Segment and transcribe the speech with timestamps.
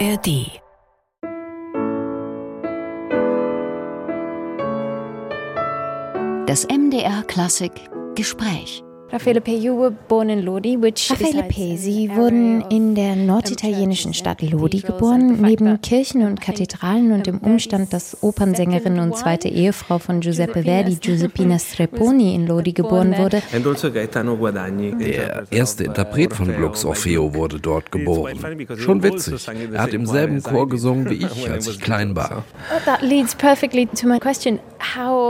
[0.00, 0.60] ARD
[6.46, 7.72] Das MDR Klassik
[8.16, 8.82] Gespräch
[9.14, 9.60] Raffaele P.,
[11.76, 17.92] Sie wurden in der norditalienischen Stadt Lodi geboren, neben Kirchen und Kathedralen und im Umstand,
[17.92, 23.40] dass Opernsängerin und zweite Ehefrau von Giuseppe Verdi, Giuseppina Streponi, in Lodi geboren wurde.
[23.52, 28.36] Also der erste Interpret von Glucks Orfeo wurde dort geboren.
[28.76, 29.46] Schon witzig.
[29.72, 32.42] Er hat im selben Chor gesungen wie ich, als ich klein war.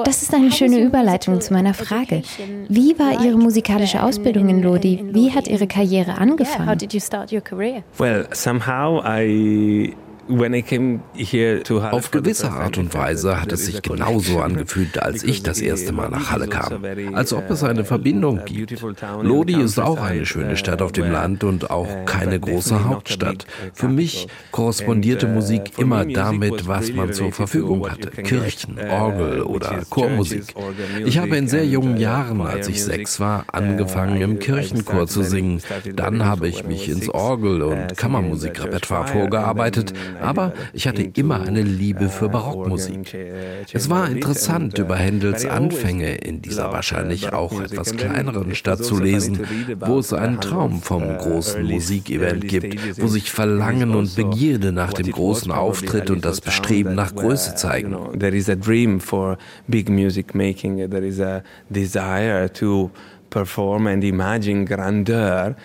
[0.05, 2.23] Das ist eine schöne Überleitung zu meiner Frage.
[2.69, 5.05] Wie war Ihre musikalische musikalische Ausbildung in Lodi.
[5.13, 6.69] Wie hat Ihre Karriere angefangen?
[7.99, 9.95] Well, somehow I
[11.91, 16.09] auf gewisse Art und Weise hat es sich genauso angefühlt, als ich das erste Mal
[16.09, 16.83] nach Halle kam.
[17.13, 18.83] Als ob es eine Verbindung gibt.
[19.23, 23.47] Lodi ist auch eine schöne Stadt auf dem Land und auch keine große Hauptstadt.
[23.73, 28.11] Für mich korrespondierte Musik immer damit, was man zur Verfügung hatte.
[28.11, 30.55] Kirchen, Orgel oder Chormusik.
[31.05, 35.61] Ich habe in sehr jungen Jahren, als ich sechs war, angefangen im Kirchenchor zu singen.
[35.95, 42.09] Dann habe ich mich ins Orgel- und Kammermusikrepertoire vorgearbeitet aber ich hatte immer eine Liebe
[42.09, 43.17] für Barockmusik.
[43.73, 49.41] Es war interessant, über Händels Anfänge in dieser wahrscheinlich auch etwas kleineren Stadt zu lesen,
[49.81, 55.11] wo es einen Traum vom großen Musikevent gibt, wo sich Verlangen und Begierde nach dem
[55.11, 57.97] großen Auftritt und das Bestreben nach Größe zeigen.
[58.19, 62.91] There is a dream for big music making, there is a desire to
[63.31, 65.57] perform and imagine grandeur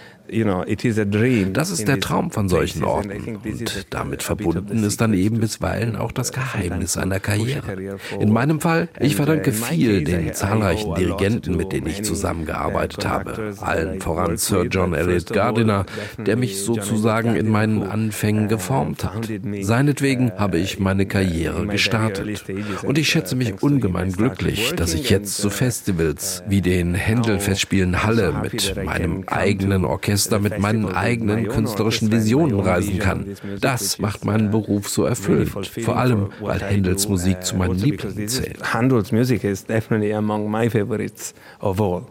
[1.54, 3.36] das ist der Traum von solchen Orten.
[3.36, 8.00] Und damit verbunden ist dann eben bisweilen auch das Geheimnis einer Karriere.
[8.20, 13.54] In meinem Fall, ich verdanke viel den zahlreichen Dirigenten, mit denen ich zusammengearbeitet habe.
[13.60, 15.86] Allen voran Sir John Elliott Gardiner,
[16.18, 19.30] der mich sozusagen in meinen Anfängen geformt hat.
[19.62, 22.44] Seinetwegen habe ich meine Karriere gestartet.
[22.84, 28.34] Und ich schätze mich ungemein glücklich, dass ich jetzt zu Festivals wie den Händel-Festspielen Halle
[28.42, 33.26] mit meinem eigenen Orchester Orchester mit meinen eigenen künstlerischen Visionen reisen kann.
[33.62, 38.74] Das macht meinen Beruf so erfüllend, vor allem weil Händels Musik zu meinen Lieblingen zählt.
[38.74, 42.04] Handels Musik ist definitely among my favorites of all.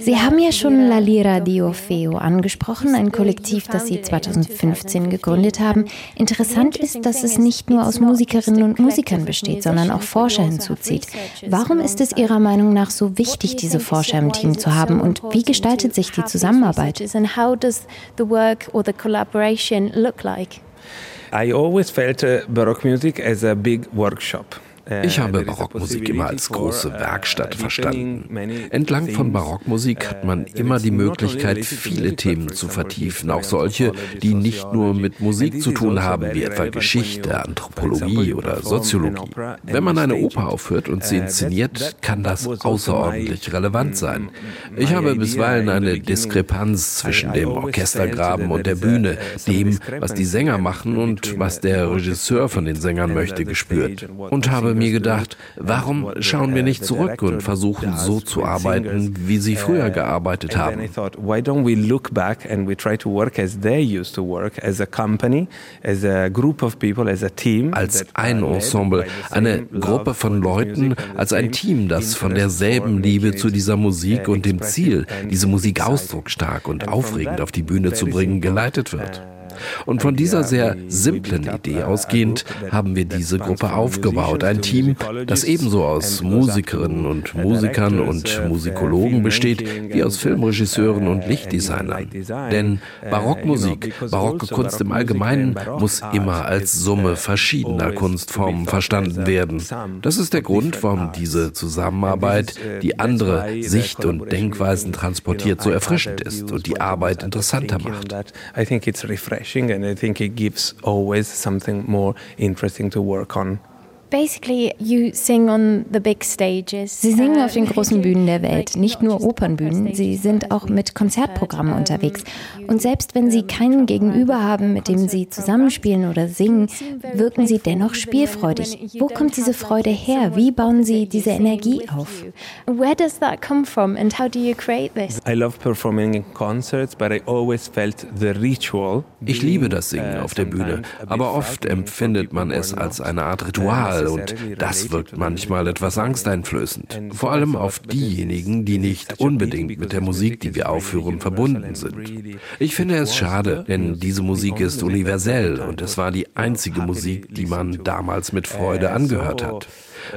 [0.00, 5.60] Sie haben ja schon La Lira di Orfeo angesprochen, ein Kollektiv, das Sie 2015 gegründet
[5.60, 5.86] haben.
[6.16, 11.06] Interessant ist, dass es nicht nur aus Musikerinnen und Musikern besteht, sondern auch Forscher hinzuzieht.
[11.46, 15.22] Warum ist es Ihrer Meinung nach so wichtig, diese Forscher im Team zu haben und
[15.30, 17.00] wie gestaltet sich die Zusammenarbeit?
[21.32, 24.56] I always felt uh, Baroque music as a big workshop.
[25.02, 28.24] Ich habe Barockmusik immer als große Werkstatt verstanden.
[28.70, 34.34] Entlang von Barockmusik hat man immer die Möglichkeit, viele Themen zu vertiefen, auch solche, die
[34.34, 39.30] nicht nur mit Musik zu tun haben, wie etwa Geschichte, Anthropologie oder Soziologie.
[39.62, 44.30] Wenn man eine Oper aufführt und sie inszeniert, kann das außerordentlich relevant sein.
[44.76, 50.56] Ich habe bisweilen eine Diskrepanz zwischen dem Orchestergraben und der Bühne, dem, was die Sänger
[50.56, 56.12] machen und was der Regisseur von den Sängern möchte, gespürt und habe mir gedacht, warum
[56.20, 60.80] schauen wir nicht zurück und versuchen so zu arbeiten, wie sie früher gearbeitet haben?
[67.74, 73.50] Als ein Ensemble, eine Gruppe von Leuten, als ein Team, das von derselben Liebe zu
[73.50, 78.40] dieser Musik und dem Ziel, diese Musik ausdrucksstark und aufregend auf die Bühne zu bringen,
[78.40, 79.22] geleitet wird.
[79.86, 84.44] Und von dieser sehr simplen Idee ausgehend haben wir diese Gruppe aufgebaut.
[84.44, 84.96] Ein Team,
[85.26, 92.08] das ebenso aus Musikerinnen und Musikern und Musikologen besteht, wie aus Filmregisseuren und Lichtdesignern.
[92.50, 92.80] Denn
[93.10, 99.62] Barockmusik, barocke Kunst im Allgemeinen muss immer als Summe verschiedener Kunstformen verstanden werden.
[100.02, 106.20] Das ist der Grund, warum diese Zusammenarbeit, die andere Sicht- und Denkweisen transportiert, so erfrischend
[106.20, 108.14] ist und die Arbeit interessanter macht
[109.48, 113.60] refreshing and I think it gives always something more interesting to work on.
[114.10, 115.12] Sie
[117.12, 121.74] singen auf den großen Bühnen der Welt, nicht nur Opernbühnen, Sie sind auch mit Konzertprogrammen
[121.74, 122.24] unterwegs.
[122.66, 126.68] Und selbst wenn Sie keinen Gegenüber haben, mit dem Sie zusammenspielen oder singen,
[127.12, 128.96] wirken Sie dennoch spielfreudig.
[128.98, 130.36] Wo kommt diese Freude her?
[130.36, 132.24] Wie bauen Sie diese Energie auf?
[132.66, 135.20] Where does that come from and how do you create this?
[135.28, 139.04] I love performing in concerts, but I always felt the ritual.
[139.24, 143.46] Ich liebe das Singen auf der Bühne, aber oft empfindet man es als eine Art
[143.46, 147.00] Ritual Fall und das wirkt manchmal etwas angsteinflößend.
[147.12, 151.96] Vor allem auf diejenigen, die nicht unbedingt mit der Musik, die wir aufführen, verbunden sind.
[152.58, 157.34] Ich finde es schade, denn diese Musik ist universell und es war die einzige Musik,
[157.34, 159.68] die man damals mit Freude angehört hat.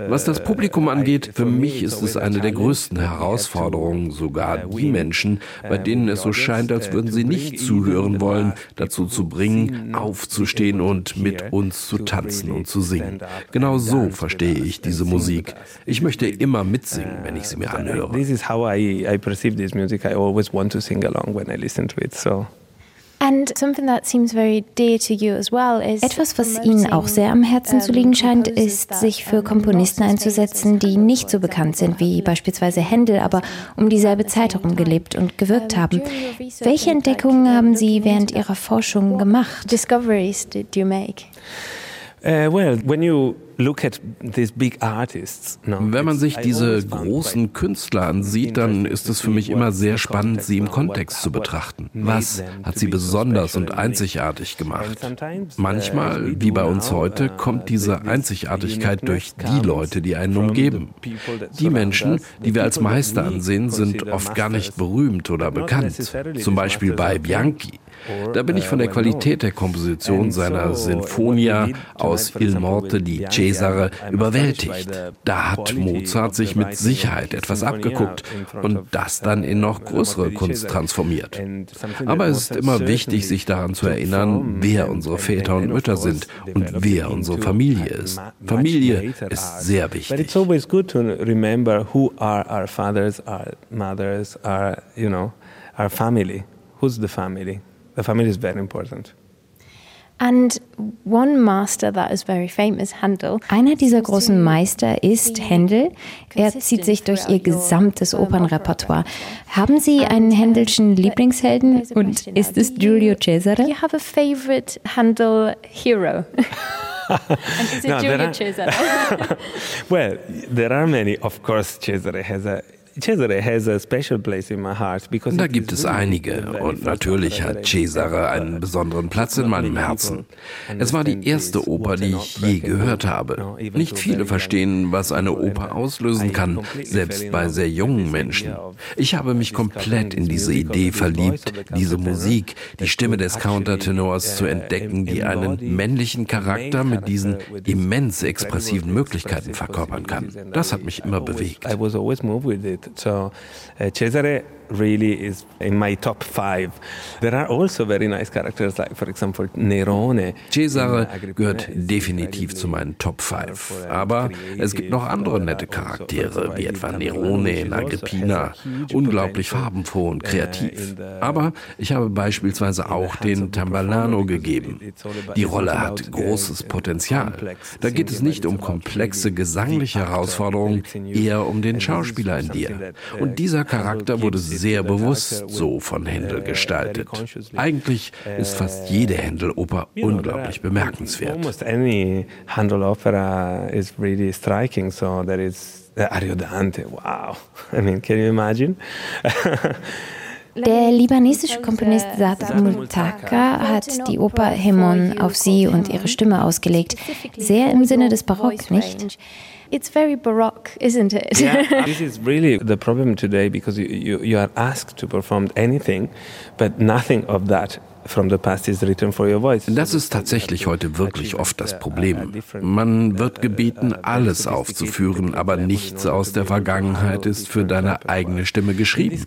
[0.07, 5.41] Was das Publikum angeht, für mich ist es eine der größten Herausforderungen, sogar die Menschen,
[5.67, 10.81] bei denen es so scheint, als würden sie nicht zuhören wollen, dazu zu bringen, aufzustehen
[10.81, 13.19] und mit uns zu tanzen und zu singen.
[13.51, 15.55] Genau so verstehe ich diese Musik.
[15.85, 18.11] Ich möchte immer mitsingen, wenn ich sie mir anhöre.
[18.11, 20.05] This is how I, I perceive this music.
[20.05, 22.13] I always want to sing along when I listen to it.
[22.13, 22.45] So.
[26.01, 30.79] Etwas, was Ihnen auch sehr am Herzen zu liegen scheint, ist, sich für Komponisten einzusetzen,
[30.79, 33.43] die nicht so bekannt sind wie beispielsweise Händel, aber
[33.77, 36.01] um dieselbe Zeit herum gelebt und gewirkt haben.
[36.61, 39.71] Welche Entdeckungen haben Sie während Ihrer Forschung gemacht?
[39.71, 41.25] Discoveries did you make?
[42.23, 43.35] Uh, well, when you
[45.93, 50.43] wenn man sich diese großen Künstler ansieht, dann ist es für mich immer sehr spannend,
[50.43, 51.89] sie im Kontext zu betrachten.
[51.93, 54.97] Was hat sie besonders und einzigartig gemacht?
[55.57, 60.89] Manchmal, wie bei uns heute, kommt diese Einzigartigkeit durch die Leute, die einen umgeben.
[61.59, 65.93] Die Menschen, die wir als Meister ansehen, sind oft gar nicht berühmt oder bekannt.
[66.39, 67.79] Zum Beispiel bei Bianchi.
[68.33, 73.40] Da bin ich von der Qualität der Komposition seiner Sinfonia aus Il Morte di Cesare
[73.49, 74.89] überwältigt.
[75.25, 78.23] Da hat Mozart sich mit Sicherheit etwas abgeguckt
[78.61, 81.41] und das dann in noch größere Kunst transformiert.
[82.05, 86.27] Aber es ist immer wichtig, sich daran zu erinnern, wer unsere Väter und Mütter sind
[86.53, 88.19] und wer unsere Familie ist.
[88.45, 90.09] Familie ist sehr wichtig.
[90.09, 95.31] But it's always good to remember who are our fathers, our mothers, our, you know,
[95.77, 96.43] our family.
[96.79, 97.61] Who's the family?
[97.95, 99.13] The family is very important.
[103.47, 105.91] Einer dieser großen Meister ist Händel.
[106.35, 109.03] Er zieht sich durch ihr gesamtes Opernrepertoire.
[109.47, 113.63] Haben Sie einen Händelschen Lieblingshelden und ist es Giulio Cesare?
[113.63, 116.23] You have a favorite Handel hero.
[117.09, 118.71] and is it no, Giulio Cesare?
[119.89, 120.19] well,
[120.53, 121.17] there are many.
[121.17, 122.61] Of course, Cesare has a
[125.37, 130.25] da gibt es einige und natürlich hat Cesare einen besonderen Platz in meinem Herzen.
[130.77, 133.55] Es war die erste Oper, die ich je gehört habe.
[133.73, 138.55] Nicht viele verstehen, was eine Oper auslösen kann, selbst bei sehr jungen Menschen.
[138.97, 144.45] Ich habe mich komplett in diese Idee verliebt, diese Musik, die Stimme des Countertenors zu
[144.45, 150.29] entdecken, die einen männlichen Charakter mit diesen immens expressiven Möglichkeiten verkörpern kann.
[150.51, 151.65] Das hat mich immer bewegt.
[152.95, 153.31] So
[153.91, 156.71] Cesare really is in my top five.
[157.19, 160.33] There are also very nice characters, like for example Nerone.
[160.49, 163.87] Cesare gehört definitiv zu meinen Top 5.
[163.89, 168.53] Aber es gibt noch andere nette Charaktere, wie etwa Nerone in Agrippina.
[168.93, 170.95] Unglaublich farbenfroh und kreativ.
[171.19, 174.79] Aber ich habe beispielsweise auch den Tambalano gegeben.
[175.35, 177.33] Die Rolle hat großes Potenzial.
[177.79, 180.83] Da geht es nicht um komplexe gesangliche Herausforderungen,
[181.13, 182.93] eher um den Schauspieler in dir.
[183.19, 187.07] Und dieser Charakter wurde sehr bewusst so von Händel gestaltet.
[187.55, 191.37] Eigentlich ist fast jede Händel-Oper unglaublich bemerkenswert.
[191.37, 197.37] Almost any Handel-Opera is really striking, so there is uh, Ariodante, wow.
[197.73, 198.75] I mean, can you imagine?
[200.55, 206.97] Der libanesische Komponist Saad Multaka hat die Oper Hemon auf sie und ihre Stimme ausgelegt.
[207.37, 209.17] Sehr im Sinne des Barock, nicht?
[209.71, 211.39] It's very baroque, isn't it?
[211.39, 215.49] yeah, this is really the problem today because you, you, you are asked to perform
[215.55, 216.09] anything,
[216.57, 217.79] but nothing of that
[219.67, 222.33] Das ist tatsächlich heute wirklich oft das Problem.
[222.61, 228.73] Man wird gebeten, alles aufzuführen, aber nichts aus der Vergangenheit ist für deine eigene Stimme
[228.73, 229.23] geschrieben.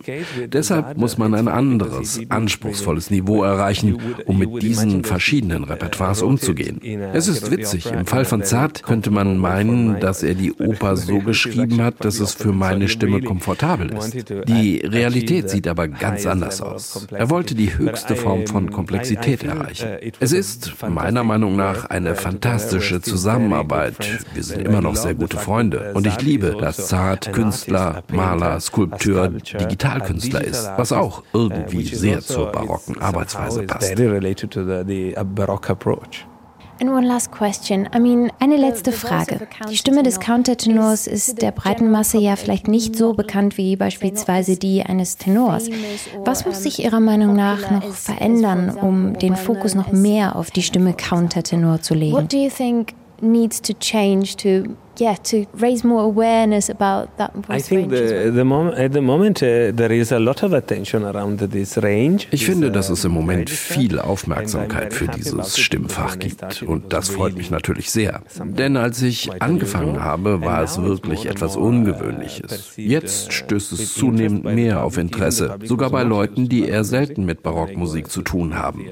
[0.47, 6.79] Deshalb muss man ein anderes, anspruchsvolles Niveau erreichen, um mit diesen verschiedenen Repertoires umzugehen.
[7.13, 11.19] Es ist witzig, im Fall von Zart könnte man meinen, dass er die Oper so
[11.19, 14.29] geschrieben hat, dass es für meine Stimme komfortabel ist.
[14.47, 17.07] Die Realität sieht aber ganz anders aus.
[17.11, 19.87] Er wollte die höchste Form von Komplexität erreichen.
[20.19, 23.95] Es ist meiner Meinung nach eine fantastische Zusammenarbeit.
[24.33, 25.93] Wir sind immer noch sehr gute Freunde.
[25.93, 32.51] Und ich liebe, dass Zart Künstler, Maler, Skulpteur, Digitalkünstler ist, was auch irgendwie sehr zur
[32.51, 33.95] barocken Arbeitsweise passt.
[36.79, 37.87] And one last question.
[37.95, 39.47] I mean, eine letzte Frage.
[39.69, 44.57] Die Stimme des Countertenors ist der breiten Masse ja vielleicht nicht so bekannt wie beispielsweise
[44.57, 45.69] die eines Tenors.
[46.25, 50.63] Was muss sich Ihrer Meinung nach noch verändern, um den Fokus noch mehr auf die
[50.63, 52.13] Stimme Countertenor zu legen?
[52.13, 57.33] What do you think needs to change to yeah, to raise more awareness about that
[57.33, 58.45] voice I think the, the
[58.77, 62.27] at the moment uh, there is a lot of attention around this range.
[62.31, 67.35] Ich finde, dass es im Moment viel Aufmerksamkeit für dieses Stimmfach gibt und das freut
[67.35, 68.21] mich natürlich sehr.
[68.43, 72.73] Denn als ich angefangen habe, war es wirklich etwas Ungewöhnliches.
[72.77, 78.09] Jetzt stößt es zunehmend mehr auf Interesse, sogar bei Leuten, die eher selten mit Barockmusik
[78.09, 78.85] zu tun haben.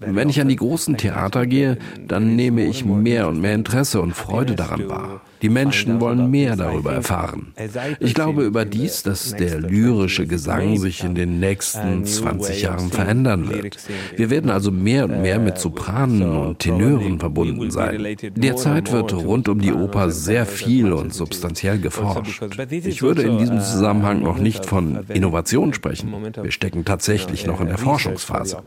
[0.00, 4.14] Wenn ich an die großen Theater gehe, dann nehme ich mehr und mehr Interesse und
[4.14, 5.19] Freude daran wahr.
[5.42, 7.54] Die Menschen wollen mehr darüber erfahren.
[7.98, 13.76] Ich glaube überdies, dass der lyrische Gesang sich in den nächsten 20 Jahren verändern wird.
[14.16, 18.16] Wir werden also mehr und mehr mit Sopranen und Tenören verbunden sein.
[18.36, 22.42] Derzeit wird rund um die Oper sehr viel und substanziell geforscht.
[22.70, 26.12] Ich würde in diesem Zusammenhang noch nicht von Innovation sprechen.
[26.42, 28.58] Wir stecken tatsächlich noch in der Forschungsphase.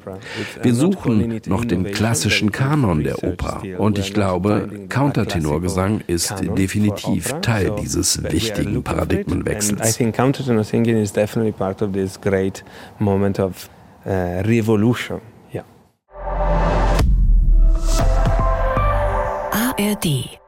[0.61, 7.75] Wir suchen noch den klassischen Kanon der Oper und ich glaube, Countertenorgesang ist definitiv Teil
[7.81, 9.81] dieses wichtigen Paradigmenwechsels.
[9.81, 12.63] I think countertenor singing is definitely part of this great
[12.99, 13.69] moment of
[14.05, 15.21] revolution.
[15.51, 15.63] Yeah.
[19.77, 20.39] ARD